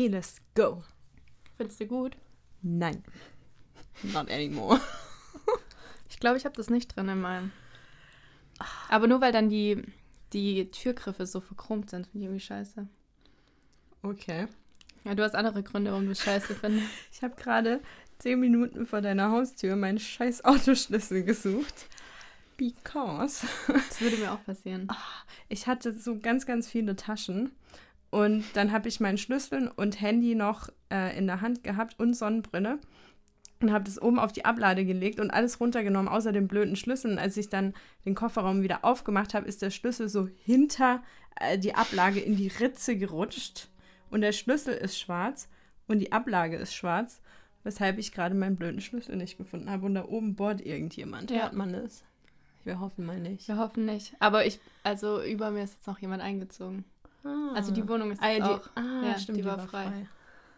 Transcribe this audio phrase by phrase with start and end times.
[0.00, 0.82] Okay, let's go.
[1.58, 2.16] Findest du gut?
[2.62, 3.04] Nein.
[4.02, 4.80] Not anymore.
[6.08, 7.52] Ich glaube, ich habe das nicht drin in meinem.
[8.88, 9.82] Aber nur weil dann die,
[10.32, 12.88] die Türgriffe so verchromt sind, finde ich irgendwie scheiße.
[14.02, 14.46] Okay.
[15.04, 16.88] Ja, du hast andere Gründe, warum du scheiße findest.
[17.12, 17.82] Ich habe gerade
[18.20, 21.88] zehn Minuten vor deiner Haustür meinen scheiß Autoschlüssel gesucht.
[22.56, 24.88] Because Das würde mir auch passieren.
[25.50, 27.52] ich hatte so ganz, ganz viele Taschen.
[28.10, 32.14] Und dann habe ich meinen Schlüssel und Handy noch äh, in der Hand gehabt und
[32.14, 32.78] Sonnenbrille.
[33.60, 37.12] Und habe das oben auf die Ablade gelegt und alles runtergenommen, außer den blöden Schlüssel.
[37.12, 37.74] Und als ich dann
[38.06, 41.02] den Kofferraum wieder aufgemacht habe, ist der Schlüssel so hinter
[41.38, 43.68] äh, die Ablage in die Ritze gerutscht.
[44.10, 45.48] Und der Schlüssel ist schwarz
[45.86, 47.20] und die Ablage ist schwarz.
[47.62, 49.84] Weshalb ich gerade meinen blöden Schlüssel nicht gefunden habe.
[49.84, 51.30] Und da oben bohrt irgendjemand.
[51.30, 51.42] Ja.
[51.42, 52.02] Hört man das?
[52.64, 53.46] Wir hoffen mal nicht.
[53.46, 54.14] Wir hoffen nicht.
[54.18, 56.84] Aber ich, also über mir ist jetzt noch jemand eingezogen.
[57.54, 58.60] Also die Wohnung ist Ah, ja, auch.
[58.62, 60.06] die, ah ja, stimmt, die war frei.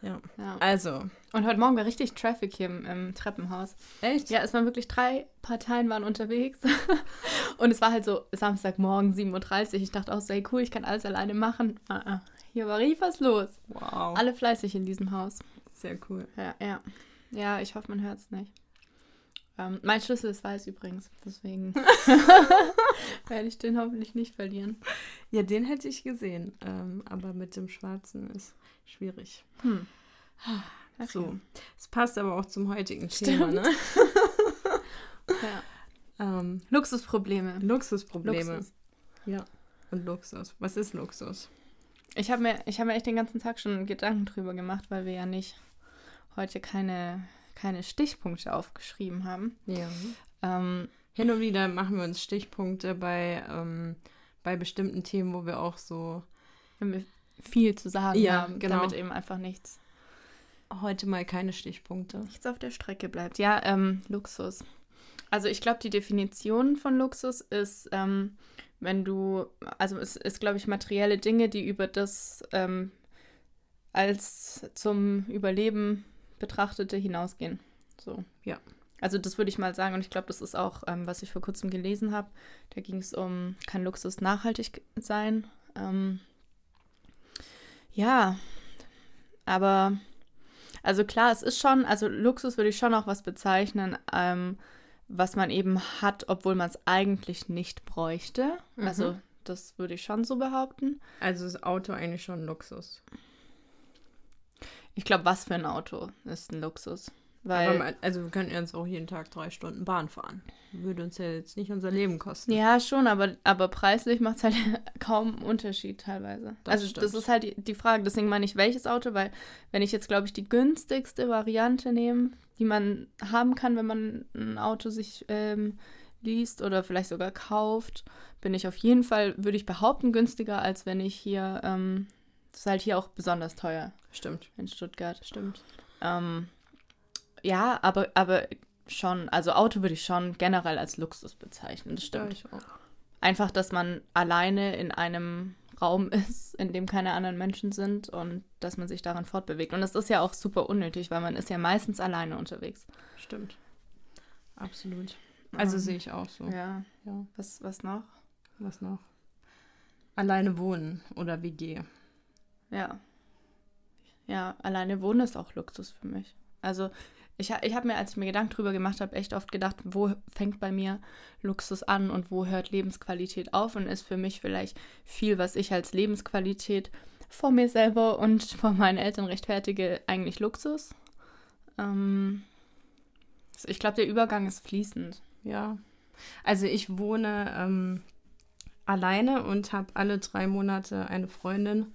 [0.02, 0.20] Ja.
[0.36, 0.56] Ja.
[0.58, 3.76] Also, Und heute Morgen war richtig Traffic hier im, im Treppenhaus.
[4.00, 4.30] echt?
[4.30, 6.58] Ja, es waren wirklich drei Parteien waren unterwegs.
[7.58, 9.80] Und es war halt so Samstagmorgen 7.30 Uhr.
[9.80, 11.78] Ich dachte auch so, hey cool, ich kann alles alleine machen.
[11.88, 12.20] Ah, ah.
[12.52, 13.48] Hier war richtig was los.
[13.68, 14.18] Wow.
[14.18, 15.38] Alle fleißig in diesem Haus.
[15.72, 16.26] Sehr cool.
[16.36, 16.80] Ja, ja.
[17.30, 18.52] Ja, ich hoffe, man hört es nicht.
[19.66, 21.10] Ähm, mein Schlüssel ist weiß übrigens.
[21.24, 21.74] Deswegen
[23.28, 24.76] werde ich den hoffentlich nicht verlieren.
[25.30, 26.52] Ja, den hätte ich gesehen.
[26.64, 29.44] Ähm, aber mit dem Schwarzen ist schwierig.
[29.62, 29.86] Hm.
[30.98, 31.08] Okay.
[31.08, 31.38] So.
[31.78, 33.30] Es passt aber auch zum heutigen Stimmt.
[33.30, 33.62] Thema, ne?
[35.28, 36.40] Ja.
[36.40, 37.58] Ähm, Luxusprobleme.
[37.60, 38.56] Luxusprobleme.
[38.56, 38.72] Luxus.
[39.24, 39.44] Ja.
[39.90, 40.54] Und Luxus.
[40.58, 41.48] Was ist Luxus?
[42.14, 45.06] Ich habe mir, ich hab mir echt den ganzen Tag schon Gedanken drüber gemacht, weil
[45.06, 45.56] wir ja nicht
[46.36, 47.24] heute keine,
[47.62, 49.56] keine Stichpunkte aufgeschrieben haben.
[49.66, 49.88] Ja.
[50.42, 53.94] Ähm, Hin und wieder machen wir uns Stichpunkte bei, ähm,
[54.42, 56.24] bei bestimmten Themen, wo wir auch so
[56.80, 57.04] wir
[57.40, 58.78] viel zu sagen Ja, haben, genau.
[58.78, 59.78] damit eben einfach nichts,
[60.80, 62.18] heute mal keine Stichpunkte.
[62.18, 63.38] nichts auf der Strecke bleibt.
[63.38, 64.64] Ja, ähm, Luxus.
[65.30, 68.36] Also ich glaube, die Definition von Luxus ist, ähm,
[68.80, 69.46] wenn du,
[69.78, 72.90] also es ist, glaube ich, materielle Dinge, die über das ähm,
[73.92, 76.04] als zum Überleben
[76.42, 77.60] betrachtete hinausgehen.
[77.98, 78.24] So.
[78.44, 78.58] Ja.
[79.00, 81.32] Also das würde ich mal sagen und ich glaube, das ist auch, ähm, was ich
[81.32, 82.28] vor kurzem gelesen habe.
[82.74, 85.46] Da ging es um, kann Luxus nachhaltig sein?
[85.74, 86.20] Ähm,
[87.94, 88.36] ja,
[89.44, 89.98] aber
[90.82, 94.58] also klar, es ist schon, also Luxus würde ich schon auch was bezeichnen, ähm,
[95.08, 98.52] was man eben hat, obwohl man es eigentlich nicht bräuchte.
[98.76, 98.86] Mhm.
[98.86, 101.00] Also das würde ich schon so behaupten.
[101.20, 103.02] Also ist Auto eigentlich schon Luxus.
[104.94, 107.10] Ich glaube, was für ein Auto ist ein Luxus?
[107.44, 110.42] Weil, man, also wir könnten jetzt auch jeden Tag drei Stunden Bahn fahren.
[110.70, 112.52] Würde uns ja jetzt nicht unser Leben kosten.
[112.52, 114.54] ja, schon, aber, aber preislich macht es halt
[115.00, 116.54] kaum einen Unterschied teilweise.
[116.62, 117.14] Das also das stimmt.
[117.14, 118.04] ist halt die, die Frage.
[118.04, 119.32] Deswegen meine ich, welches Auto, weil
[119.72, 122.30] wenn ich jetzt, glaube ich, die günstigste Variante nehme,
[122.60, 125.78] die man haben kann, wenn man ein Auto sich ähm,
[126.20, 128.04] liest oder vielleicht sogar kauft,
[128.40, 132.06] bin ich auf jeden Fall, würde ich behaupten, günstiger, als wenn ich hier, ähm,
[132.52, 134.50] das ist halt hier auch besonders teuer Stimmt.
[134.56, 135.20] in Stuttgart.
[135.24, 135.62] Stimmt.
[136.00, 136.48] Ähm,
[137.42, 138.46] ja, aber, aber
[138.86, 142.32] schon, also Auto würde ich schon generell als Luxus bezeichnen, das Ja, stimmt.
[142.34, 142.60] ich auch.
[143.20, 148.44] Einfach, dass man alleine in einem Raum ist, in dem keine anderen Menschen sind und
[148.60, 149.72] dass man sich daran fortbewegt.
[149.72, 152.86] Und das ist ja auch super unnötig, weil man ist ja meistens alleine unterwegs.
[153.16, 153.56] Stimmt.
[154.56, 155.16] Absolut.
[155.56, 156.44] Also Ähm, sehe ich auch so.
[156.46, 157.26] Ja, Ja.
[157.36, 158.02] was, was noch?
[158.58, 158.98] Was noch?
[160.14, 161.80] Alleine wohnen oder WG.
[162.70, 162.98] Ja.
[164.32, 166.34] Ja, alleine wohnen ist auch Luxus für mich.
[166.62, 166.88] Also
[167.36, 170.10] ich, ich habe mir, als ich mir Gedanken drüber gemacht habe, echt oft gedacht, wo
[170.34, 171.00] fängt bei mir
[171.42, 175.70] Luxus an und wo hört Lebensqualität auf und ist für mich vielleicht viel, was ich
[175.70, 176.90] als Lebensqualität
[177.28, 180.94] vor mir selber und vor meinen Eltern rechtfertige, eigentlich Luxus.
[181.76, 182.42] Ähm,
[183.66, 185.20] ich glaube, der Übergang ist fließend.
[185.44, 185.76] Ja.
[186.42, 188.02] Also ich wohne ähm,
[188.86, 191.92] alleine und habe alle drei Monate eine Freundin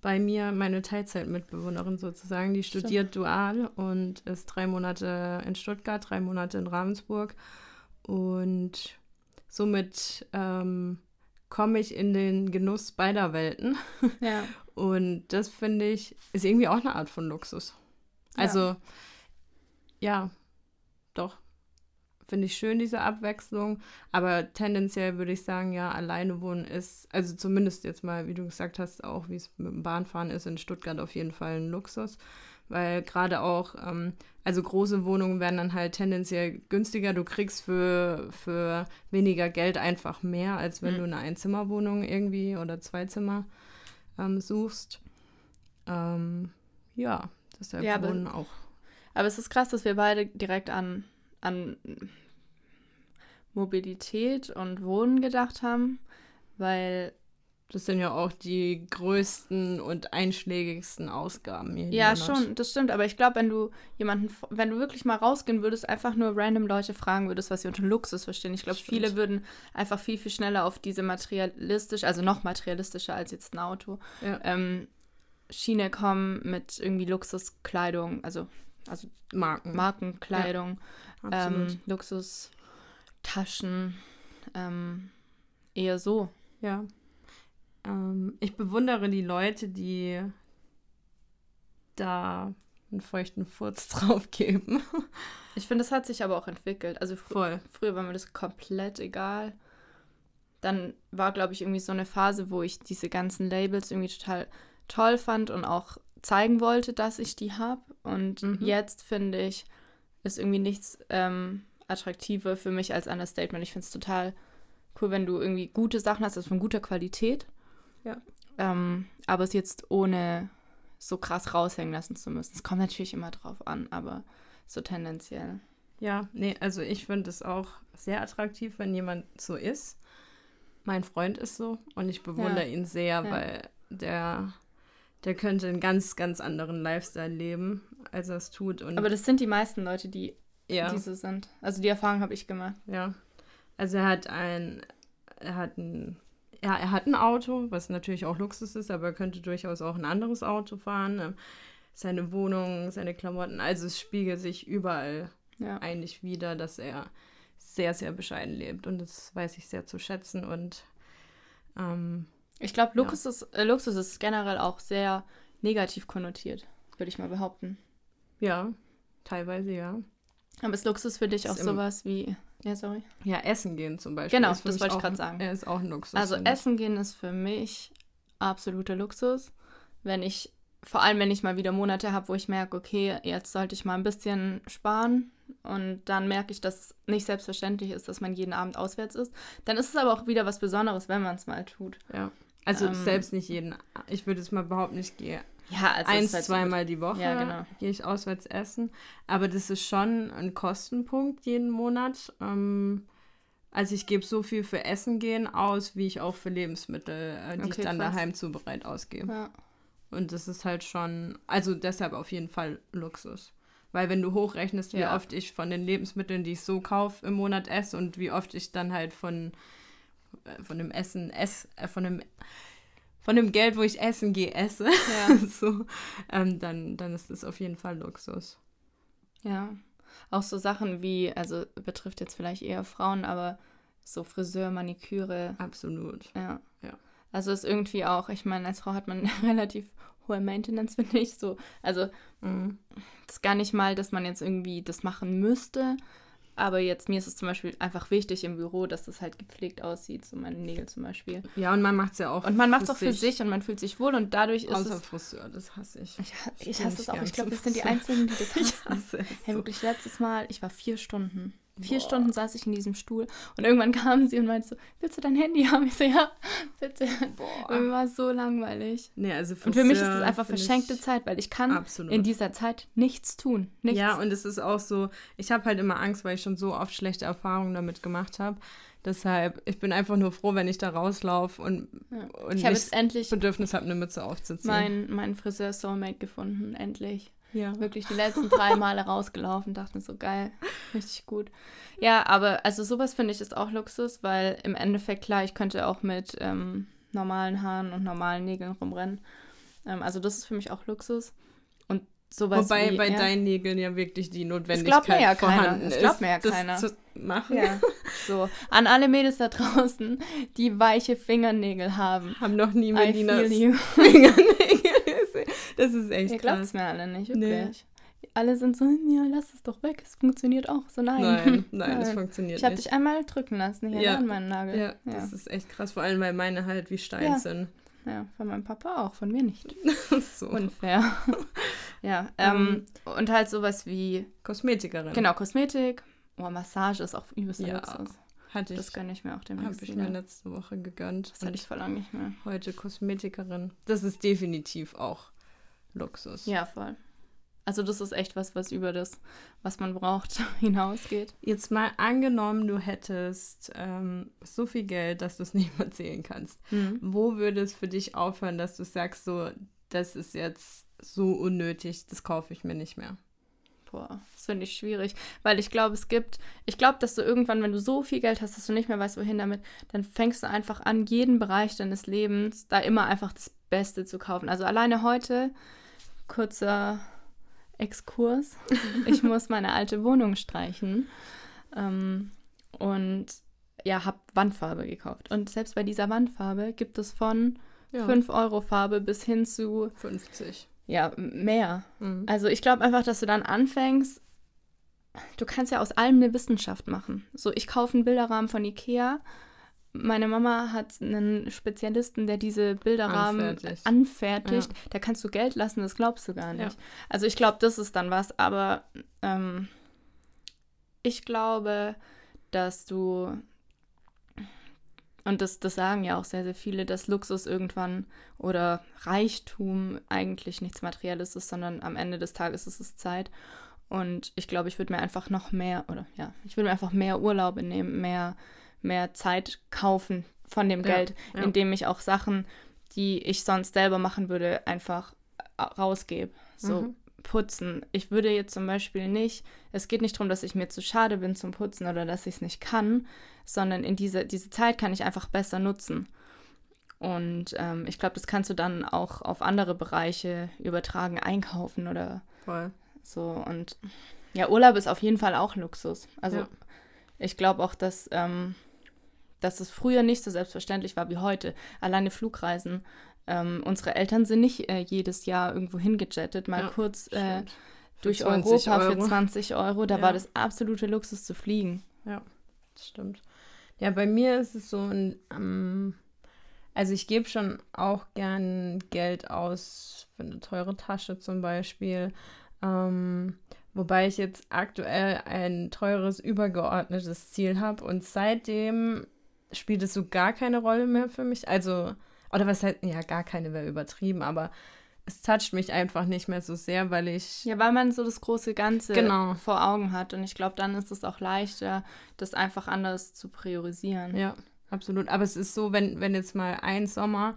[0.00, 6.20] bei mir, meine Teilzeitmitbewohnerin sozusagen, die studiert dual und ist drei Monate in Stuttgart, drei
[6.20, 7.34] Monate in Ravensburg.
[8.02, 8.98] Und
[9.48, 10.98] somit ähm,
[11.48, 13.76] komme ich in den Genuss beider Welten.
[14.20, 14.44] Ja.
[14.74, 17.74] Und das finde ich, ist irgendwie auch eine Art von Luxus.
[18.36, 18.44] Ja.
[18.44, 18.76] Also,
[19.98, 20.30] ja,
[21.14, 21.36] doch.
[22.28, 23.80] Finde ich schön, diese Abwechslung.
[24.12, 28.44] Aber tendenziell würde ich sagen, ja, alleine wohnen ist, also zumindest jetzt mal, wie du
[28.44, 31.70] gesagt hast, auch wie es mit dem Bahnfahren ist, in Stuttgart auf jeden Fall ein
[31.70, 32.18] Luxus.
[32.68, 34.12] Weil gerade auch, ähm,
[34.44, 37.14] also große Wohnungen werden dann halt tendenziell günstiger.
[37.14, 40.98] Du kriegst für, für weniger Geld einfach mehr, als wenn Mhm.
[40.98, 43.46] du eine Einzimmerwohnung irgendwie oder Zweizimmer
[44.18, 45.00] ähm, suchst.
[45.86, 46.50] Ähm,
[46.94, 48.48] ja, deshalb Ja, wohnen auch.
[49.14, 51.04] Aber es ist krass, dass wir beide direkt an,
[51.40, 51.76] an
[53.54, 55.98] Mobilität und Wohnen gedacht haben,
[56.58, 57.12] weil
[57.70, 62.90] Das sind ja auch die größten und einschlägigsten Ausgaben jeden Ja, schon, das stimmt.
[62.90, 66.66] Aber ich glaube, wenn du jemanden, wenn du wirklich mal rausgehen würdest, einfach nur random
[66.66, 68.54] Leute fragen würdest, was sie unter Luxus verstehen.
[68.54, 69.44] Ich glaube, viele würden
[69.74, 74.40] einfach viel, viel schneller auf diese materialistisch, also noch materialistischer als jetzt ein Auto, Ja.
[74.44, 74.88] ähm,
[75.50, 78.46] Schiene kommen mit irgendwie Luxuskleidung, also,
[78.88, 79.76] also Marken.
[79.76, 80.80] Markenkleidung,
[81.22, 81.70] Absolut.
[81.70, 83.94] ähm, Luxustaschen,
[84.54, 85.10] ähm,
[85.74, 86.28] eher so.
[86.60, 86.84] Ja.
[87.84, 90.22] Ähm, ich bewundere die Leute, die
[91.96, 92.54] da
[92.90, 94.82] einen feuchten Furz drauf geben.
[95.54, 97.00] Ich finde, das hat sich aber auch entwickelt.
[97.00, 97.60] Also fr Voll.
[97.70, 99.54] Früher war mir das komplett egal.
[100.60, 104.48] Dann war, glaube ich, irgendwie so eine Phase, wo ich diese ganzen Labels irgendwie total
[104.88, 107.80] toll fand und auch zeigen wollte, dass ich die habe.
[108.02, 108.58] Und Mhm.
[108.60, 109.64] jetzt finde ich,
[110.24, 113.62] ist irgendwie nichts ähm, attraktiver für mich als Understatement.
[113.62, 114.34] Ich finde es total
[115.00, 117.46] cool, wenn du irgendwie gute Sachen hast, also von guter Qualität.
[118.04, 118.16] Ja.
[118.58, 120.48] Ähm, aber es jetzt ohne
[120.98, 122.52] so krass raushängen lassen zu müssen.
[122.56, 124.24] Es kommt natürlich immer drauf an, aber
[124.66, 125.60] so tendenziell.
[126.00, 129.96] Ja, nee, also ich finde es auch sehr attraktiv, wenn jemand so ist.
[130.84, 133.30] Mein Freund ist so und ich bewundere ihn sehr, Ja.
[133.30, 134.52] weil der,
[135.24, 137.82] der könnte einen ganz, ganz anderen Lifestyle leben,
[138.12, 138.82] als er es tut.
[138.82, 140.34] Und Aber das sind die meisten Leute, die,
[140.68, 141.48] ja, die so sind.
[141.60, 142.74] Also die Erfahrung habe ich gemacht.
[142.86, 143.14] ja.
[143.76, 144.84] Also er hat ein,
[145.40, 146.16] er hat ein,
[146.64, 149.94] ja, er hat ein Auto, was natürlich auch Luxus ist, aber er könnte durchaus auch
[149.94, 151.18] ein anderes Auto fahren.
[151.20, 151.34] Ähm,
[151.94, 155.78] Seine Wohnung, seine Klamotten, also es spiegelt sich überall Ja.
[155.78, 157.06] eigentlich wieder, dass er
[157.56, 158.86] sehr, sehr bescheiden lebt.
[158.86, 160.44] Und das weiß ich sehr zu schätzen.
[160.44, 160.84] Und
[161.76, 162.26] ähm,
[162.58, 165.24] Ich glaube, Luxus, ist, äh, Luxus ist generell auch sehr
[165.62, 166.66] negativ konnotiert,
[166.96, 167.78] würde ich mal behaupten.
[168.40, 168.72] ja,
[169.24, 169.98] teilweise ja.
[170.62, 172.34] Aber ist Luxus für dich Ist auch sowas wie.
[172.64, 173.02] Ja, sorry.
[173.22, 174.40] Ja, essen gehen zum Beispiel.
[174.40, 175.38] Genau, das wollte ich grad sagen.
[175.38, 176.14] Er ist auch ein Luxus.
[176.14, 176.34] Also.
[176.36, 177.92] Essen gehen ist für mich
[178.40, 179.52] absoluter Luxus.
[180.02, 180.52] Wenn ich,
[180.82, 183.84] vor allem wenn ich mal wieder Monate habe, wo ich merke, okay, jetzt sollte ich
[183.84, 185.30] mal ein bisschen sparen
[185.62, 189.32] und dann merke ich, dass es nicht selbstverständlich ist, dass man jeden Abend auswärts ist,
[189.64, 191.98] dann ist es aber auch wieder was Besonderes, wenn man es mal tut.
[192.12, 192.32] Ja.
[192.68, 193.74] Also Ähm, selbst nicht jeden.
[194.08, 197.34] Ich würde es mal behaupten, ich gehe Ja, also eins, halt zweimal die Woche Ja,
[197.34, 197.66] genau.
[197.80, 198.90] gehe ich auswärts essen.
[199.26, 202.32] Aber das ist schon ein Kostenpunkt jeden Monat.
[202.40, 203.06] Ähm,
[203.70, 207.56] also ich gebe so viel für Essen gehen aus, wie ich auch für Lebensmittel, äh,
[207.56, 208.14] die Okay, ich dann krass.
[208.14, 209.32] daheim zubereit ausgebe.
[209.32, 209.50] Ja.
[210.10, 213.52] Und das ist halt schon, also deshalb auf jeden Fall Luxus.
[213.92, 215.16] Weil wenn du hochrechnest, wie Ja.
[215.16, 218.54] oft ich von den Lebensmitteln, die ich so kaufe, im Monat esse und wie oft
[218.54, 219.52] ich dann halt von,
[220.62, 222.22] von dem Essen esse, äh, von dem
[223.20, 225.36] von dem Geld, wo ich essen gehe, esse, Ja.
[225.48, 225.84] so,
[226.32, 228.58] ähm, dann, dann ist das auf jeden Fall Luxus.
[229.42, 229.68] Ja.
[230.30, 233.58] Auch so Sachen wie, also betrifft jetzt vielleicht eher Frauen, aber
[234.02, 236.24] so Friseur, Maniküre, Absolut.
[236.34, 236.60] ja.
[236.82, 236.96] Ja.
[237.30, 239.86] Also ist irgendwie auch, ich meine, als Frau hat man relativ
[240.26, 241.34] hohe Maintenance, finde ich.
[241.34, 242.08] So, also
[242.40, 242.78] Mhm.
[243.28, 245.96] ist gar nicht mal, dass man jetzt irgendwie das machen müsste.
[246.58, 249.82] Aber jetzt, mir ist es zum Beispiel einfach wichtig im Büro, dass das halt gepflegt
[249.82, 251.42] aussieht, so meine Nägel zum Beispiel.
[251.56, 253.48] Ja, und man macht es ja auch Und man macht es auch für sich und
[253.48, 255.02] man fühlt sich wohl und dadurch ist Außer es.
[255.06, 256.18] Friseur, das hasse ich.
[256.18, 257.22] Ich, ich hasse es auch.
[257.22, 257.82] Ich glaube, wir sind die.
[257.82, 258.88] Einzigen, die das Ich hassen.
[258.88, 259.26] hasse es.
[259.44, 261.54] Hey, wirklich, letztes Mal, ich war vier Stunden.
[261.80, 262.04] Vier Boah.
[262.06, 265.20] Stunden saß ich in diesem Stuhl und irgendwann kam sie und meinte so, willst du
[265.20, 265.86] dein Handy haben?
[265.86, 266.30] Ich so, ja,
[266.80, 267.06] bitte.
[267.36, 267.70] Boah.
[267.70, 269.10] Und mir war so langweilig.
[269.16, 271.70] Nee, also Und für mich ist es Friseur einfach verschenkte ich Zeit, weil ich kann
[271.72, 272.12] Absolut.
[272.12, 273.68] in dieser Zeit nichts tun.
[273.82, 273.98] Nichts.
[274.00, 276.74] Ja, und es ist auch so, ich habe halt immer Angst, weil ich schon so
[276.74, 278.58] oft schlechte Erfahrungen damit gemacht habe.
[279.04, 282.44] Deshalb, ich bin einfach nur froh, wenn ich da rauslaufe und, Ja.
[282.46, 284.70] und ich habe jetzt endlich Bedürfnis habe, eine Mütze aufzuziehen.
[284.70, 287.30] meinen mein Friseur-Soulmate gefunden, endlich.
[287.52, 287.78] Ja.
[287.80, 290.50] Wirklich die letzten drei Male rausgelaufen, dachte mir so, geil,
[290.94, 291.50] richtig gut.
[292.00, 295.86] Ja, aber also sowas finde ich ist auch Luxus, weil im Endeffekt, klar, ich könnte
[295.86, 299.20] auch mit ähm, normalen Haaren und normalen Nägeln rumrennen.
[299.86, 301.32] Ähm, also das ist für mich auch Luxus.
[301.88, 305.62] Und sowas Wobei wie, bei ja, deinen Nägeln ja wirklich die Notwendigkeit mir ja keiner.
[305.62, 306.76] vorhanden Das glaubt ist, mir ja das keiner.
[306.76, 307.56] zu machen.
[307.56, 307.80] Ja,
[308.26, 308.48] so.
[308.70, 310.18] An alle Mädels da draußen,
[310.56, 312.36] die weiche Fingernägel haben.
[312.40, 313.48] Haben noch nie Melinas.
[313.94, 314.87] Fingernägel.
[315.78, 316.66] Das ist echt Ihr glaubt krass.
[316.68, 317.48] es mir alle nicht, Nee.
[317.50, 317.86] wirklich.
[318.34, 320.88] Alle sind so, ja, lass es doch weg, es funktioniert auch.
[320.90, 321.22] So, nein.
[321.22, 322.86] Nein, nein, das funktioniert Ich habe nicht.
[322.86, 324.12] dich einmal drücken lassen hier Ja.
[324.12, 324.76] ne, an meinen Nagel.
[324.78, 324.94] ja, ja.
[325.04, 327.38] das ist echt krass, vor allem weil meine halt wie Stein Ja.
[327.38, 327.68] sind.
[328.04, 329.74] ja, von meinem Papa auch, von mir nicht.
[330.36, 330.48] so.
[330.50, 331.04] Unfair.
[332.02, 335.12] ja, ähm, und halt sowas wie, Kosmetikerin.
[335.12, 336.02] genau, Kosmetik.
[336.38, 338.16] Oh, Massage ist auch übelster Ja, Luxus.
[338.50, 340.04] Hatte ich, Das gönne ich mir auch habe demnächst ich wieder.
[340.04, 341.32] mir letzte Woche gegönnt.
[341.32, 342.32] Das hatte ich vor lange nicht mehr.
[342.44, 343.72] heute Kosmetikerin.
[343.84, 345.30] Das ist definitiv auch
[345.98, 346.46] Luxus.
[346.46, 346.96] Ja, voll.
[347.68, 349.20] Also das ist echt was, was über das,
[349.62, 351.34] was man braucht, hinausgeht.
[351.42, 356.22] Jetzt mal angenommen, du hättest ähm, so viel Geld, dass du es nicht mehr zählen
[356.22, 356.58] kannst.
[356.70, 356.98] Mhm.
[357.02, 359.50] Wo würde es für dich aufhören, dass du sagst, so,
[359.90, 363.18] das ist jetzt so unnötig, das kaufe ich mir nicht mehr?
[363.90, 367.62] Boah, das finde ich schwierig, weil ich glaube, es gibt, ich glaube, dass du irgendwann,
[367.62, 369.62] wenn du so viel Geld hast, dass du nicht mehr weißt, wohin damit,
[369.92, 374.18] dann fängst du einfach an, jeden Bereich deines Lebens da immer einfach das Beste zu
[374.18, 374.48] kaufen.
[374.48, 375.50] Also alleine heute,
[376.28, 377.00] kurzer
[377.78, 378.56] Exkurs,
[379.06, 381.08] ich muss meine alte Wohnung streichen
[381.76, 382.32] ähm,
[382.78, 383.26] und
[383.84, 385.30] ja, habe Wandfarbe gekauft.
[385.30, 387.58] Und selbst bei dieser Wandfarbe gibt es von
[387.92, 388.04] Ja.
[388.04, 390.68] 5 Euro Farbe bis hin zu 50.
[390.86, 391.84] ja, mehr.
[392.00, 392.24] Mhm.
[392.26, 394.20] Also ich glaube einfach, dass du dann anfängst,
[395.36, 397.26] du kannst ja aus allem eine Wissenschaft machen.
[397.32, 399.20] So, ich kaufe einen Bilderrahmen von Ikea.
[399.92, 403.86] Meine Mama hat einen Spezialisten, der diese Bilderrahmen Anfertigt.
[403.86, 404.70] anfertigt.
[404.90, 406.74] Da kannst du Geld lassen, das glaubst du gar nicht.
[406.74, 406.84] Ja.
[407.08, 408.84] Also ich glaube, das ist dann was, aber
[409.22, 409.68] ähm,
[411.02, 411.96] ich glaube,
[412.50, 413.36] dass du,
[415.24, 420.60] und das, das sagen ja auch sehr, sehr viele, dass Luxus irgendwann oder Reichtum eigentlich
[420.60, 423.30] nichts Materielles ist, sondern am Ende des Tages ist es Zeit.
[423.88, 426.92] Und ich glaube, ich würde mir einfach noch mehr, oder ja, ich würde mir einfach
[426.92, 428.36] mehr Urlaube nehmen, mehr,
[428.82, 431.42] mehr Zeit kaufen von dem Ja, Geld, ja.
[431.42, 432.46] indem ich auch Sachen,
[432.96, 435.14] die ich sonst selber machen würde, einfach
[435.58, 436.32] äh, rausgebe.
[436.56, 436.96] So Mhm.
[437.22, 437.84] putzen.
[437.92, 441.18] Ich würde jetzt zum Beispiel nicht, es geht nicht darum, dass ich mir zu schade
[441.18, 443.06] bin zum Putzen oder dass ich es nicht kann,
[443.44, 446.08] sondern in diese, diese Zeit kann ich einfach besser nutzen.
[446.98, 452.22] Und ähm, ich glaube, das kannst du dann auch auf andere Bereiche übertragen, einkaufen oder
[452.44, 452.72] Voll.
[453.04, 453.30] so.
[453.46, 453.76] Und
[454.32, 456.08] ja, Urlaub ist auf jeden Fall auch Luxus.
[456.20, 456.48] Also Ja.
[457.18, 458.54] ich glaube auch, dass, ähm,
[459.40, 461.54] dass es früher nicht so selbstverständlich war wie heute.
[461.80, 462.84] Alleine Flugreisen.
[463.26, 467.42] Ähm, unsere Eltern sind nicht äh, jedes Jahr irgendwo hingejettet, mal Ja, kurz äh,
[468.00, 469.06] durch 20 Europa für Euro.
[469.06, 469.86] 20 Euro.
[469.86, 470.02] Da Ja.
[470.02, 471.82] war das absolute Luxus zu fliegen.
[472.04, 473.22] Das stimmt.
[473.78, 475.94] Ja, bei mir ist es so ein, ähm,
[476.74, 482.12] also ich gebe schon auch gern Geld aus für eine teure Tasche zum Beispiel.
[482.62, 483.36] Ähm,
[483.74, 489.06] wobei ich jetzt aktuell ein teures, übergeordnetes Ziel habe und seitdem
[489.52, 491.48] spielt es so gar keine Rolle mehr für mich.
[491.48, 491.94] Also,
[492.32, 494.50] oder was halt, ja, gar keine wäre übertrieben, aber
[495.06, 497.44] es toucht mich einfach nicht mehr so sehr, weil ich.
[497.46, 499.34] Ja, weil man so das große Ganze Genau.
[499.34, 500.12] vor Augen hat.
[500.12, 501.82] Und ich glaube, dann ist es auch leichter,
[502.18, 504.14] das einfach anders zu priorisieren.
[504.14, 504.34] Ja,
[504.70, 505.08] absolut.
[505.08, 507.36] Aber es ist so, wenn, wenn jetzt mal ein Sommer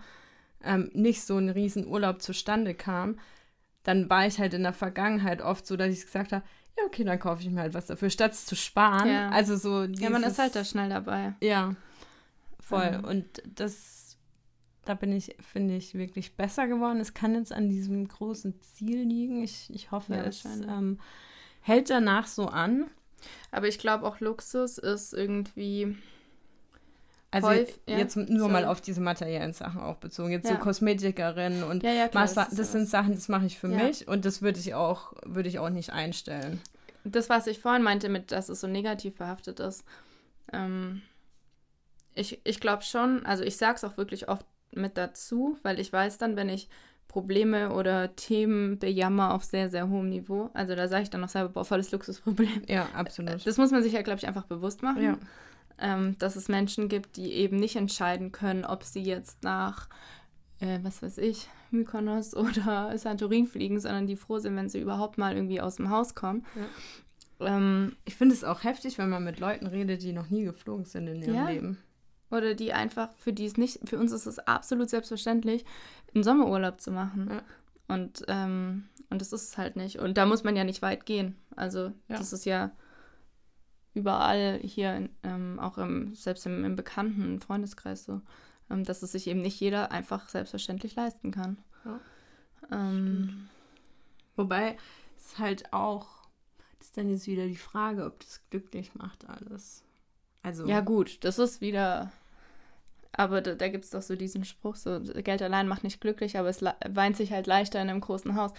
[0.64, 3.18] ähm, nicht so ein riesen Urlaub zustande kam,
[3.84, 6.44] dann war ich halt in der Vergangenheit oft so, dass ich gesagt habe,
[6.78, 9.08] ja, okay, dann kaufe ich mir halt was dafür, statt es zu sparen.
[9.10, 9.30] Ja.
[9.30, 11.34] Also so Ja, man dieses- ist halt da schnell dabei.
[11.42, 11.74] Ja,
[12.72, 12.98] voll.
[13.00, 13.04] Mhm.
[13.06, 14.18] Und das,
[14.86, 17.00] da bin ich, finde ich, wirklich besser geworden.
[17.00, 19.44] Es kann jetzt an diesem großen Ziel liegen.
[19.44, 21.00] Ich, ich hoffe, Ja, es ähm,
[21.62, 22.86] hält danach so an.
[23.52, 25.96] Aber ich glaube auch Luxus ist irgendwie.
[27.34, 28.72] Also Häuf- ja, jetzt nur mal sorry.
[28.72, 30.32] auf diese materiellen Sachen auch bezogen.
[30.32, 30.56] Jetzt Ja.
[30.56, 32.26] so Kosmetikerinnen und Ja, ja, klar.
[32.26, 32.90] Ist das ja sind.
[32.90, 33.84] Sachen, das mache ich für Ja.
[33.84, 36.60] mich und das würde ich auch, würde ich auch nicht einstellen.
[37.06, 39.86] das, was ich vorhin meinte, mit, dass es so negativ behaftet ist.
[40.52, 41.02] Ähm,
[42.16, 45.92] ich ich glaube schon, also ich sage es auch wirklich oft mit dazu, weil ich
[45.92, 46.70] weiß dann, wenn ich
[47.08, 51.28] Probleme oder Themen bejammer auf sehr, sehr hohem Niveau, also da sage ich dann noch
[51.30, 52.64] selber, boah, volles Luxusproblem.
[52.70, 53.46] Ja, absolut.
[53.46, 55.04] Das muss man sich ja, glaube ich, einfach bewusst machen.
[55.04, 55.18] Ja.
[55.78, 59.90] ähm, dass es Menschen gibt, die eben nicht entscheiden können, ob sie jetzt nach,
[60.62, 65.18] äh, was weiß ich, Mykonos oder Santorin fliegen, sondern die froh sind, wenn sie überhaupt
[65.18, 66.46] mal irgendwie aus dem Haus kommen.
[67.42, 70.86] Ähm, Ich finde es auch heftig, wenn man mit Leuten redet, die noch nie geflogen
[70.86, 71.50] sind in ihrem Ja.
[71.50, 71.78] Leben.
[72.32, 75.66] Oder die einfach, für die es nicht, für uns ist es absolut selbstverständlich,
[76.14, 77.30] einen Sommerurlaub zu machen.
[77.30, 77.42] Ja.
[77.88, 80.00] Und, ähm, und das ist es halt nicht.
[80.00, 81.36] Und da muss man ja nicht weit gehen.
[81.56, 82.18] Also Ja.
[82.18, 82.72] das ist ja
[83.94, 88.22] überall hier, in, ähm, auch im, selbst im, im bekannten Freundeskreis so,
[88.70, 91.58] ähm, dass es sich eben nicht jeder einfach selbstverständlich leisten kann.
[91.86, 92.00] Ja,
[92.72, 93.50] ähm,
[94.38, 94.78] Wobei
[95.18, 96.08] es halt auch,
[96.80, 99.84] das ist dann jetzt wieder die Frage, ob das glücklich macht alles.
[100.42, 102.12] Also, ja gut, das ist wieder,
[103.14, 106.38] aber da, da gibt es doch so diesen Spruch, so Geld allein macht nicht glücklich,
[106.38, 108.52] aber es weint sich halt leichter in einem großen Haus.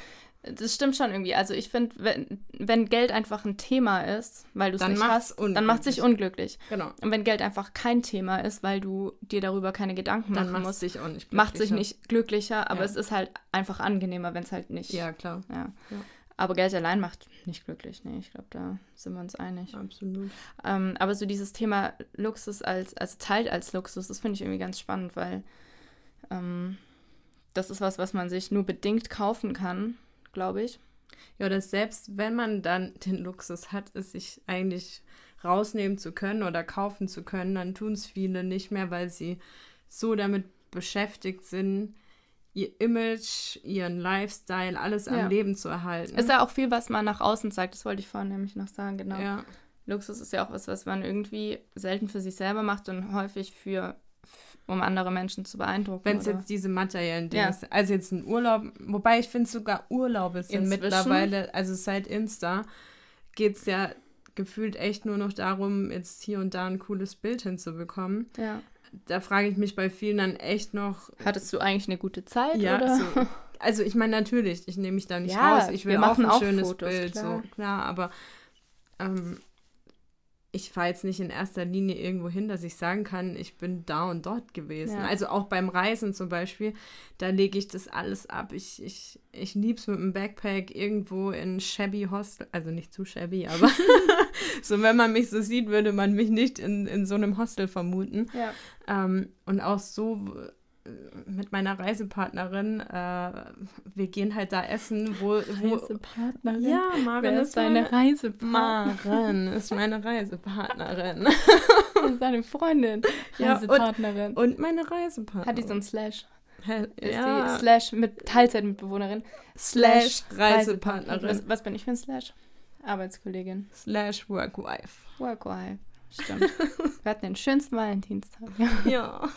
[0.45, 1.37] Das stimmt schon irgendwie.
[1.37, 5.39] Also ich finde, wenn, wenn Geld einfach ein Thema ist, weil du es nicht hast,
[5.39, 6.59] dann macht es sich unglücklich.
[6.69, 6.91] genau.
[7.01, 10.65] Und wenn Geld einfach kein Thema ist, weil du dir darüber keine Gedanken Dann machen
[10.65, 11.75] macht es musst, nicht macht sich glücklicher.
[11.77, 12.87] nicht glücklicher, aber Ja.
[12.87, 14.93] es ist halt einfach angenehmer, wenn es halt nicht.
[14.93, 15.43] Ja, klar.
[15.49, 15.71] ja.
[15.91, 15.97] Ja.
[16.43, 18.05] Aber Geld allein macht nicht glücklich.
[18.05, 19.77] Nee, ich glaube, da sind wir uns einig.
[19.77, 20.29] Absolut.
[20.65, 24.59] Ähm, aber so dieses Thema Luxus als, also Zeit als Luxus, das finde ich irgendwie
[24.59, 25.45] ganz spannend, weil
[26.33, 26.79] ähm,
[27.55, 29.97] das ist was, was man sich nur bedingt kaufen kann,
[30.33, 30.81] glaube ich.
[31.39, 35.01] Ja, oder selbst wenn man dann den Luxus hat, es sich eigentlich
[35.45, 39.39] rausnehmen zu können oder kaufen zu können, dann tun es viele nicht mehr, weil sie
[39.87, 41.95] so damit beschäftigt sind,
[42.55, 45.13] ihr Image, ihren Lifestyle, alles ja.
[45.13, 46.19] am Leben zu erhalten.
[46.19, 48.69] Ist ja auch viel, was man nach außen zeigt, das wollte ich vorhin nämlich noch
[48.69, 49.19] sagen, genau.
[49.19, 49.45] Ja.
[49.87, 53.53] Luxus ist ja auch was, was man irgendwie selten für sich selber macht und häufig
[53.53, 53.97] für
[54.67, 56.05] um andere Menschen zu beeindrucken.
[56.05, 57.53] Wenn es jetzt diese materiellen Dinge ja.
[57.53, 57.73] sind.
[57.73, 60.83] Also jetzt ein Urlaub, wobei ich finde sogar Urlaube sind Inzwischen?
[60.83, 62.63] mittlerweile, also seit Insta
[63.35, 63.91] geht es ja
[64.35, 68.31] gefühlt echt nur noch darum, jetzt hier und da ein cooles Bild hinzubekommen.
[68.37, 68.63] Ja.
[69.07, 71.11] Da frage ich mich bei vielen dann echt noch.
[71.25, 72.57] Hattest du eigentlich eine gute Zeit?
[72.57, 72.97] Ja, oder?
[72.97, 73.05] So,
[73.59, 75.71] also ich meine natürlich, ich nehme mich da nicht ja, raus.
[75.73, 77.43] Ich will auch ein auch schönes Fotos, Bild, klar.
[77.43, 78.11] so klar, aber
[78.99, 79.41] ähm,
[80.55, 83.87] ich fahre jetzt nicht in erster Linie irgendwo hin, dass ich sagen kann, ich bin
[83.87, 84.99] da und dort gewesen.
[84.99, 85.07] Ja.
[85.07, 86.75] Also auch beim Reisen zum Beispiel,
[87.17, 88.53] da lege ich das alles ab.
[88.53, 93.07] Ich, ich, ich liebe es mit einem Backpack irgendwo in shabby Hostel, also nicht zu
[93.07, 93.71] shabby, aber
[94.63, 97.67] so wenn man mich so sieht, würde man mich nicht in, in so einem Hostel
[97.67, 98.31] vermuten.
[98.35, 98.53] Ja.
[98.87, 100.35] Ähm, und auch so
[101.27, 103.33] mit meiner Reisepartnerin, äh,
[103.95, 105.41] wir gehen halt da essen, wo...
[105.61, 106.63] wo Reisepartnerin?
[106.63, 109.45] Ja, Maren Wer ist, ist deine Reisepartnerin?
[109.45, 111.25] Maren ist meine Reisepartnerin.
[111.25, 113.03] das ist deine Freundin,
[113.39, 114.17] Reisepartnerin.
[114.17, 115.47] Ja, und, und, meine Reisepartnerin.
[115.47, 116.27] Hat die so ein Slash?
[116.97, 117.45] Ist ja.
[117.45, 119.23] die Slash mit Teilzeitmitbewohnerin?
[119.57, 121.29] Slash Reisepartnerin.
[121.29, 122.35] Was, was, bin ich für ein Slash?
[122.85, 123.69] Arbeitskollegin.
[123.73, 125.07] Slash Workwife.
[125.19, 125.79] Workwife.
[126.13, 126.51] Stimmt.
[127.03, 128.49] Wir hatten den schönsten Valentinstag.
[128.85, 129.29] ja.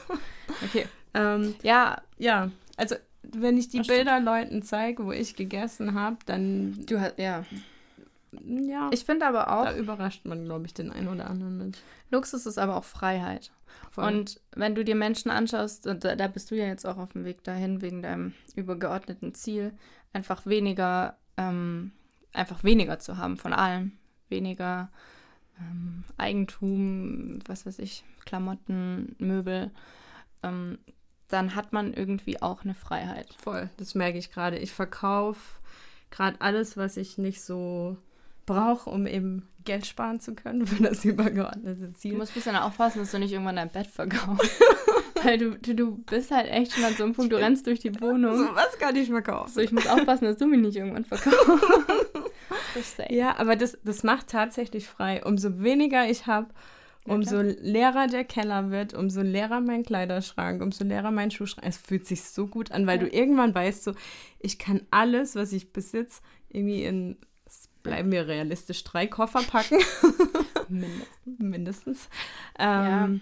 [0.63, 0.87] Okay.
[1.13, 2.01] Ähm, ja.
[2.17, 4.25] Ja, also wenn ich die Ach, Bilder stimmt.
[4.25, 6.85] Leuten zeige, wo ich gegessen habe, dann.
[6.85, 7.45] Du hast, ja.
[8.43, 8.89] Ja.
[8.91, 9.65] Ich finde aber auch.
[9.65, 11.77] Da überrascht man, glaube ich, den einen oder anderen mit.
[12.11, 13.51] Luxus ist aber auch Freiheit.
[13.91, 14.05] Voll.
[14.05, 17.25] Und wenn du dir Menschen anschaust, da, da bist du ja jetzt auch auf dem
[17.25, 19.73] Weg dahin, wegen deinem übergeordneten Ziel,
[20.13, 21.91] einfach weniger, ähm,
[22.33, 23.93] einfach weniger zu haben von allem.
[24.27, 24.89] Weniger
[25.59, 29.71] ähm, Eigentum, was weiß ich, Klamotten, Möbel.
[30.43, 30.77] Ähm,
[31.27, 33.33] dann hat man irgendwie auch eine Freiheit.
[33.39, 34.57] Voll, das merke ich gerade.
[34.57, 35.59] Ich verkaufe
[36.11, 37.97] gerade alles, was ich nicht so
[38.45, 42.11] brauche, um eben Geld sparen zu können für das übergeordnete Ziel.
[42.11, 44.61] Du musst ein bisschen aufpassen, dass du nicht irgendwann dein Bett verkaufst.
[45.23, 47.79] Weil du, du, du bist halt echt schon an so einem Punkt, du rennst durch
[47.79, 48.37] die Wohnung.
[48.37, 49.51] So was kann ich verkaufen.
[49.51, 51.39] So, ich muss aufpassen, dass du mich nicht irgendwann verkaufst.
[53.09, 55.23] ja, aber das, das macht tatsächlich frei.
[55.23, 56.47] Umso weniger ich habe,
[57.07, 61.67] Umso leerer der Keller wird, umso leerer mein Kleiderschrank, umso leerer mein Schuhschrank.
[61.67, 63.05] Es fühlt sich so gut an, weil ja.
[63.05, 63.93] du irgendwann weißt, so,
[64.39, 67.17] ich kann alles, was ich besitze, irgendwie in,
[67.83, 69.77] bleiben wir realistisch, drei Koffer packen.
[70.67, 71.37] Mindestens.
[71.37, 72.09] Mindestens.
[72.57, 73.21] Ähm,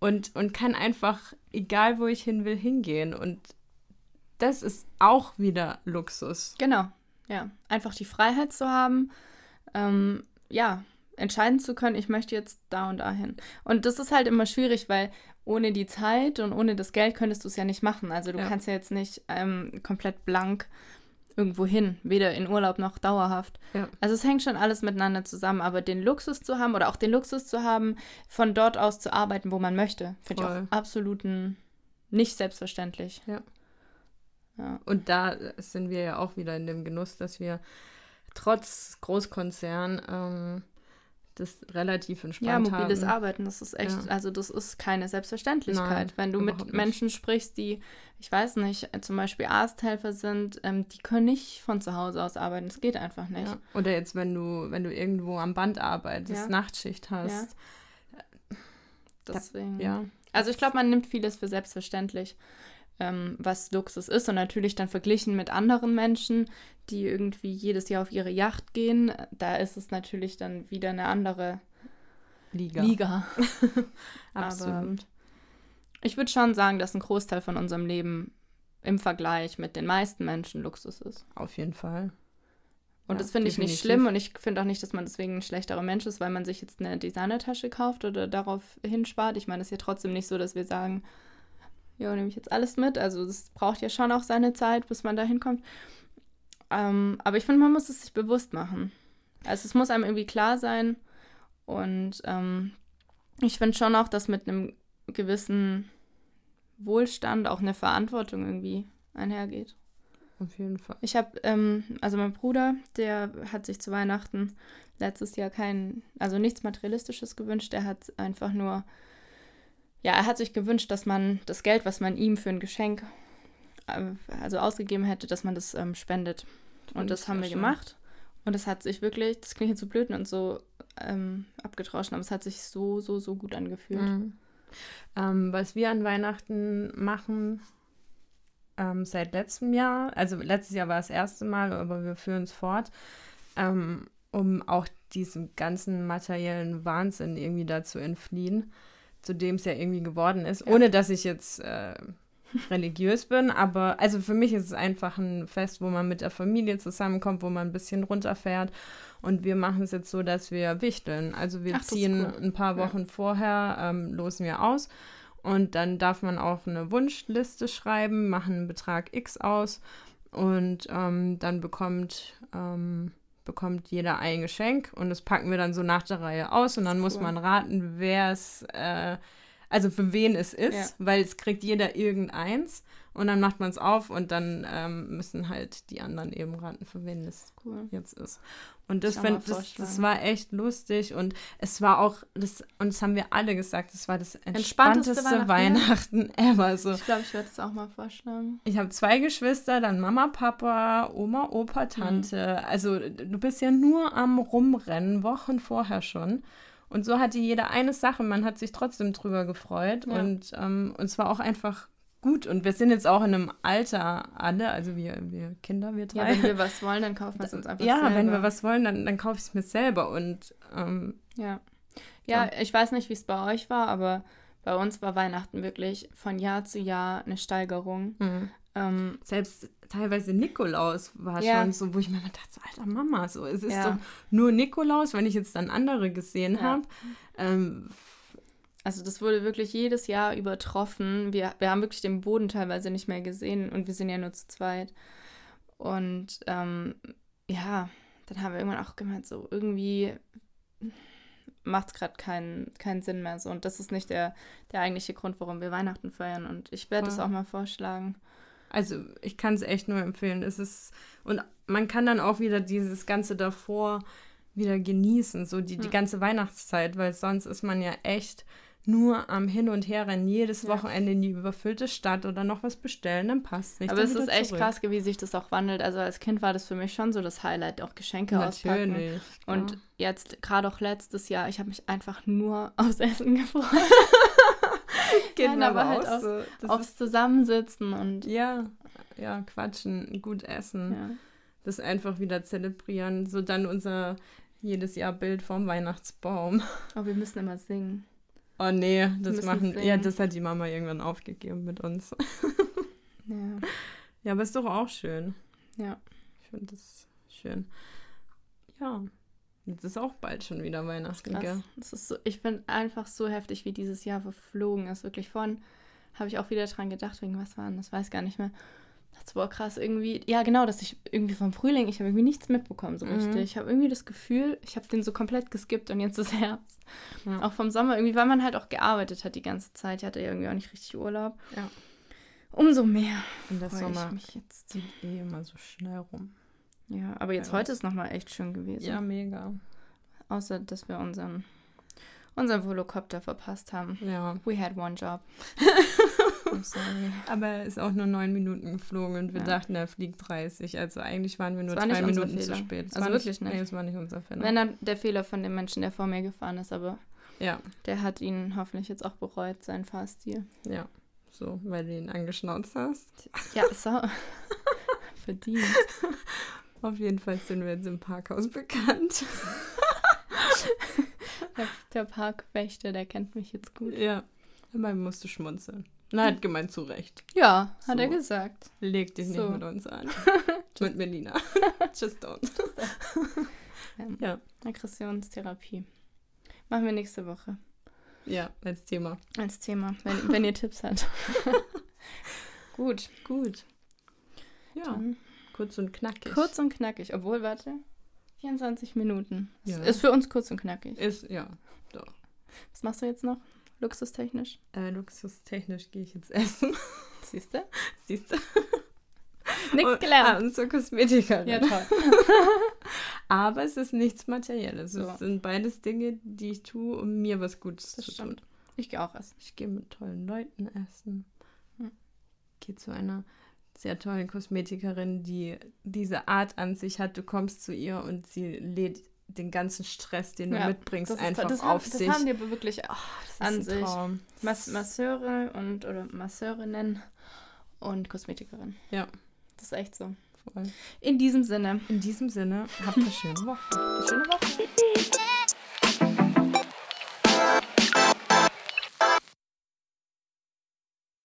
[0.00, 0.08] ja.
[0.08, 3.14] und, und kann einfach, egal wo ich hin will, hingehen.
[3.14, 3.40] Und
[4.38, 6.56] das ist auch wieder Luxus.
[6.58, 6.88] Genau,
[7.30, 7.50] ja.
[7.68, 9.10] Einfach die Freiheit zu haben,
[9.72, 10.82] ähm, ja,
[11.16, 13.36] entscheiden zu können, ich möchte jetzt da und dahin.
[13.64, 15.10] Und das ist halt immer schwierig, weil
[15.44, 18.12] ohne die Zeit und ohne das Geld könntest du es ja nicht machen.
[18.12, 18.48] Also du ja.
[18.48, 20.68] kannst ja jetzt nicht ähm, komplett blank
[21.36, 23.60] irgendwo hin, weder in Urlaub noch dauerhaft.
[23.72, 23.88] Ja.
[24.00, 27.10] Also es hängt schon alles miteinander zusammen, aber den Luxus zu haben oder auch den
[27.10, 27.96] Luxus zu haben,
[28.28, 31.56] von dort aus zu arbeiten, wo man möchte, finde ich auch absoluten
[32.10, 33.22] nicht selbstverständlich.
[33.26, 33.40] Ja.
[34.60, 34.80] Ja.
[34.84, 37.60] Und da sind wir ja auch wieder in dem Genuss, dass wir
[38.34, 40.62] trotz Großkonzern ähm,
[41.40, 43.10] das relativ entspannt Ja, mobiles haben.
[43.10, 44.10] Arbeiten, das ist echt, ja.
[44.10, 46.08] also das ist keine Selbstverständlichkeit.
[46.08, 47.16] Nein, Wenn du mit Menschen nicht.
[47.16, 47.80] sprichst, die,
[48.18, 52.36] ich weiß nicht, zum Beispiel Arzthelfer sind, ähm, die können nicht von zu Hause aus
[52.36, 52.68] arbeiten.
[52.68, 53.48] Das geht einfach nicht.
[53.48, 53.58] Ja.
[53.74, 56.48] Oder jetzt, wenn du, wenn du irgendwo am Band arbeitest, ja.
[56.48, 57.56] Nachtschicht hast.
[59.26, 59.80] Deswegen.
[59.80, 60.04] Ja.
[60.32, 62.36] Also ich glaube, man nimmt vieles für selbstverständlich
[63.00, 64.28] ähm, was Luxus ist.
[64.28, 66.48] Und natürlich dann verglichen mit anderen Menschen,
[66.90, 71.06] die irgendwie jedes Jahr auf ihre Yacht gehen, da ist es natürlich dann wieder eine
[71.06, 71.60] andere
[72.52, 72.82] Liga.
[72.82, 73.26] Liga.
[74.34, 74.74] Absolut.
[74.74, 74.96] Aber
[76.02, 78.32] ich würde schon sagen, dass ein Großteil von unserem Leben
[78.82, 81.26] im Vergleich mit den meisten Menschen Luxus ist.
[81.34, 82.12] Auf jeden Fall.
[83.06, 85.38] Und ja, das finde ich nicht schlimm und ich finde auch nicht, dass man deswegen
[85.38, 89.36] ein schlechterer Mensch ist, weil man sich jetzt eine Designertasche kauft oder darauf hinspart.
[89.36, 91.02] Ich meine, es ist ja trotzdem nicht so, dass wir sagen,
[92.00, 92.98] ja, nehme ich jetzt alles mit.
[92.98, 95.62] Also es braucht ja schon auch seine Zeit, bis man da hinkommt.
[96.70, 98.90] Ähm, aber ich finde, man muss es sich bewusst machen.
[99.44, 100.96] Also es muss einem irgendwie klar sein.
[101.66, 102.72] Und ähm,
[103.40, 104.72] ich finde schon auch, dass mit einem
[105.06, 105.90] gewissen
[106.78, 109.76] Wohlstand auch eine Verantwortung irgendwie einhergeht.
[110.38, 110.96] Auf jeden Fall.
[111.02, 114.56] Ich habe, ähm, also mein Bruder, der hat sich zu Weihnachten
[114.98, 117.74] letztes Jahr kein, also nichts Materialistisches gewünscht.
[117.74, 118.84] Er hat einfach nur
[120.02, 123.02] ja, er hat sich gewünscht, dass man das Geld, was man ihm für ein Geschenk
[124.40, 126.46] also ausgegeben hätte, dass man das ähm, spendet.
[126.94, 127.56] Und das haben wir schön.
[127.56, 127.96] gemacht.
[128.44, 130.60] Und es hat sich wirklich, das klingt jetzt so blöd und so
[131.00, 134.00] ähm, abgetrauscht, aber es hat sich so, so, so gut angefühlt.
[134.00, 134.32] Mhm.
[135.16, 137.60] Ähm, was wir an Weihnachten machen,
[138.76, 142.52] ähm, seit letztem Jahr, also letztes Jahr war das erste Mal, aber wir führen es
[142.52, 142.90] fort,
[143.56, 148.72] ähm, um auch diesem ganzen materiellen Wahnsinn irgendwie da zu entfliehen,
[149.22, 150.72] zu dem es ja irgendwie geworden ist, ja.
[150.72, 151.94] ohne dass ich jetzt äh,
[152.70, 156.30] religiös bin, aber also für mich ist es einfach ein Fest, wo man mit der
[156.30, 158.72] Familie zusammenkommt, wo man ein bisschen runterfährt.
[159.22, 161.34] Und wir machen es jetzt so, dass wir wichteln.
[161.34, 162.42] Also wir Ach, ziehen cool.
[162.42, 163.04] ein paar Wochen ja.
[163.04, 164.88] vorher, ähm, losen wir aus.
[165.42, 169.80] Und dann darf man auch eine Wunschliste schreiben, machen einen Betrag X aus
[170.32, 173.12] und ähm, dann bekommt, ähm,
[173.44, 176.84] bekommt jeder ein Geschenk und das packen wir dann so nach der Reihe aus und
[176.84, 177.22] dann muss cool.
[177.22, 179.16] man raten, wer es äh,
[179.70, 180.86] also für wen es ist, ja.
[180.98, 185.48] weil es kriegt jeder irgendeins und dann macht man es auf und dann ähm, müssen
[185.48, 187.88] halt die anderen eben raten, für wen es cool.
[187.90, 188.40] jetzt ist.
[188.86, 193.02] Und das, find, das, das, war echt lustig und es war auch, das, und das
[193.02, 196.76] haben wir alle gesagt, es war das entspannteste, entspannteste Weihnachten, Weihnachten ever.
[196.76, 196.92] So.
[196.92, 198.60] Ich glaube, ich werde es auch mal vorschlagen.
[198.64, 202.58] Ich habe zwei Geschwister, dann Mama, Papa, Oma, Opa, Tante.
[202.60, 202.66] Mhm.
[202.68, 206.42] Also du bist ja nur am Rumrennen, Wochen vorher schon.
[206.88, 210.06] Und so hatte jeder eine Sache, man hat sich trotzdem drüber gefreut.
[210.06, 210.18] Ja.
[210.18, 211.88] Und, ähm, und es war auch einfach
[212.20, 212.46] gut.
[212.46, 216.18] Und wir sind jetzt auch in einem Alter alle, also wir, wir Kinder, wir drei.
[216.18, 218.10] Ja, wenn wir was wollen, dann kaufen wir es uns einfach ja, selber.
[218.10, 220.10] Ja, wenn wir was wollen, dann, dann kaufe ich es mir selber.
[220.10, 221.60] Und ähm, ja.
[222.26, 222.44] ja.
[222.44, 224.24] Ja, ich weiß nicht, wie es bei euch war, aber
[224.62, 228.14] bei uns war Weihnachten wirklich von Jahr zu Jahr eine Steigerung.
[228.18, 228.50] Mhm.
[228.74, 231.60] Ähm, Selbst teilweise Nikolaus war ja.
[231.60, 233.82] schon so, wo ich mir dachte, so, alter Mama, so, es ist ja.
[233.82, 233.98] so
[234.30, 236.82] nur Nikolaus, wenn ich jetzt dann andere gesehen habe.
[237.36, 237.88] Ähm,
[238.82, 241.32] also das wurde wirklich jedes Jahr übertroffen.
[241.32, 244.32] Wir, wir haben wirklich den Boden teilweise nicht mehr gesehen und wir sind ja nur
[244.32, 244.92] zu zweit.
[245.76, 246.94] Und ähm,
[247.48, 247.88] ja,
[248.26, 250.14] dann haben wir irgendwann auch gemeint, so irgendwie
[251.64, 253.50] macht es gerade keinen, keinen Sinn mehr so.
[253.50, 254.34] Und das ist nicht der,
[254.72, 256.46] der eigentliche Grund, warum wir Weihnachten feiern.
[256.46, 258.16] Und ich werde es auch mal vorschlagen.
[258.70, 260.42] Also ich kann es echt nur empfehlen.
[260.42, 264.00] Es ist und man kann dann auch wieder dieses ganze davor
[264.54, 268.44] wieder genießen, so die, die ganze Weihnachtszeit, weil sonst ist man ja echt
[268.86, 270.70] nur am Hin und Herrennen, jedes ja.
[270.70, 273.90] Wochenende in die überfüllte Stadt oder noch was bestellen, dann passt nicht.
[273.90, 274.60] Aber es ist echt zurück.
[274.60, 275.82] krass, wie sich das auch wandelt.
[275.82, 279.20] Also als Kind war das für mich schon so das Highlight, auch Geschenke Natürlich, auspacken.
[279.46, 283.64] Und jetzt, gerade auch letztes Jahr, ich habe mich einfach nur aufs Essen gefreut.
[285.34, 286.68] Geht Nein, aber halt aufs, so.
[286.68, 288.24] aufs Zusammensitzen und.
[288.24, 288.70] Ja,
[289.16, 290.92] ja, quatschen, gut essen.
[290.92, 291.10] Ja.
[291.64, 293.26] Das einfach wieder zelebrieren.
[293.26, 294.16] So dann unser
[294.62, 296.62] jedes Jahr Bild vom Weihnachtsbaum.
[296.94, 298.04] Oh, wir müssen immer singen.
[298.60, 299.72] Oh nee, das machen.
[299.72, 299.86] Singen.
[299.86, 302.14] Ja, das hat die Mama irgendwann aufgegeben mit uns.
[303.26, 303.58] ja.
[304.22, 305.34] Ja, aber ist doch auch schön.
[305.78, 305.98] Ja.
[306.42, 307.66] Ich finde das schön.
[308.78, 309.02] Ja.
[309.64, 311.64] Jetzt ist auch bald schon wieder Weihnachten, das gell?
[311.76, 315.04] Das ist so, ich bin einfach so heftig, wie dieses Jahr verflogen ist.
[315.04, 315.62] Wirklich von,
[316.12, 318.50] habe ich auch wieder dran gedacht, wegen was war das, weiß gar nicht mehr.
[319.24, 320.22] Das war krass irgendwie.
[320.26, 323.14] Ja, genau, dass ich irgendwie vom Frühling, ich habe irgendwie nichts mitbekommen so mhm.
[323.14, 323.42] richtig.
[323.42, 326.80] Ich habe irgendwie das Gefühl, ich habe den so komplett geskippt und jetzt ist Herbst.
[327.24, 327.42] Ja.
[327.42, 330.02] Auch vom Sommer irgendwie, weil man halt auch gearbeitet hat die ganze Zeit.
[330.02, 331.38] Ich hatte ja irgendwie auch nicht richtig Urlaub.
[331.54, 331.70] Ja.
[332.52, 333.22] Umso mehr.
[333.48, 334.70] Und der Sommer mich jetzt.
[334.70, 336.34] zieht eh immer so schnell rum.
[336.88, 338.84] Ja, aber jetzt heute ist nochmal echt schön gewesen.
[338.84, 339.54] Ja, mega.
[340.28, 341.44] Außer, dass wir unseren,
[342.34, 343.96] unseren Volocopter verpasst haben.
[344.02, 344.36] Ja.
[344.44, 345.20] We had one job.
[346.52, 347.12] I'm sorry.
[347.26, 349.46] Aber er ist auch nur neun Minuten geflogen und wir ja.
[349.46, 350.78] dachten, er fliegt 30.
[350.78, 352.86] Also eigentlich waren wir nur drei Minuten zu spät.
[352.86, 353.52] Das also wirklich nicht.
[353.52, 354.42] Nee, es war nicht unser Fehler.
[354.42, 356.98] Wenn dann der Fehler von dem Menschen, der vor mir gefahren ist, aber
[357.38, 357.60] ja.
[357.86, 360.44] der hat ihn hoffentlich jetzt auch bereut, seinen Fahrstil.
[360.68, 360.86] Ja,
[361.30, 363.30] so, weil du ihn angeschnauzt hast.
[363.54, 364.00] Ja, so.
[365.24, 365.64] Verdient.
[366.82, 369.24] Auf jeden Fall sind wir jetzt im Parkhaus bekannt.
[371.56, 373.94] der, der, Parkwächter, der kennt mich jetzt gut.
[373.94, 374.24] Ja,
[374.72, 375.84] man musste schmunzeln.
[376.12, 377.22] Na, hat gemeint zu Recht.
[377.34, 378.02] Ja, hat so.
[378.02, 378.70] er gesagt.
[378.80, 379.42] Leg dich so.
[379.42, 380.10] nicht mit uns an.
[380.80, 381.34] mit Melina.
[381.94, 382.50] Just don't.
[383.98, 384.40] ähm, ja.
[384.64, 385.84] Aggressionstherapie.
[386.68, 387.56] Machen wir nächste Woche.
[388.26, 389.18] Ja, als Thema.
[389.38, 391.06] Als Thema, wenn, wenn ihr Tipps habt.
[392.76, 393.08] gut.
[393.24, 393.64] Gut.
[394.74, 394.84] Ja.
[394.84, 395.16] Dann
[395.60, 396.32] Kurz und knackig.
[396.32, 397.12] Kurz und knackig.
[397.12, 397.74] Obwohl, warte,
[398.40, 399.50] 24 Minuten.
[399.64, 399.76] Ja.
[399.82, 400.96] Ist für uns kurz und knackig.
[400.96, 401.48] Ist, ja,
[401.92, 402.06] doch.
[402.72, 403.36] Was machst du jetzt noch?
[403.80, 404.58] Luxustechnisch?
[404.72, 406.74] Äh, luxustechnisch gehe ich jetzt essen.
[407.22, 407.64] Siehst du?
[408.04, 408.36] Siehst du?
[409.74, 410.28] Nichts gelernt.
[410.28, 411.48] Ah, und zur Kosmetikerin.
[411.48, 411.82] Ja, toll.
[413.28, 414.92] Aber es ist nichts Materielles.
[414.92, 415.02] So.
[415.02, 418.40] Es sind beides Dinge, die ich tue, um mir was Gutes das zu stimmt.
[418.40, 418.46] tun.
[418.76, 419.34] Ich gehe auch essen.
[419.38, 421.24] Ich gehe mit tollen Leuten essen.
[421.78, 421.90] Hm.
[422.60, 423.24] Gehe zu einer
[423.76, 427.16] sehr tollen Kosmetikerin, die diese Art an sich hat.
[427.16, 429.02] Du kommst zu ihr und sie lädt
[429.38, 432.08] den ganzen Stress, den du Ja, mitbringst, Das, ist, einfach das, auf haben, das sich.
[432.10, 432.88] haben die wirklich Das
[433.30, 433.80] ist an ein sich.
[433.84, 434.20] Traum.
[434.42, 437.02] Mas Masseure und oder Masseurinnen
[437.78, 438.76] und Kosmetikerin.
[438.90, 439.06] Ja.
[439.56, 440.14] Das ist echt so.
[440.54, 440.64] Voll.
[441.00, 444.06] In diesem Sinne, In diesem Sinne, habt eine schöne Woche.
[444.08, 445.28] schöne Woche.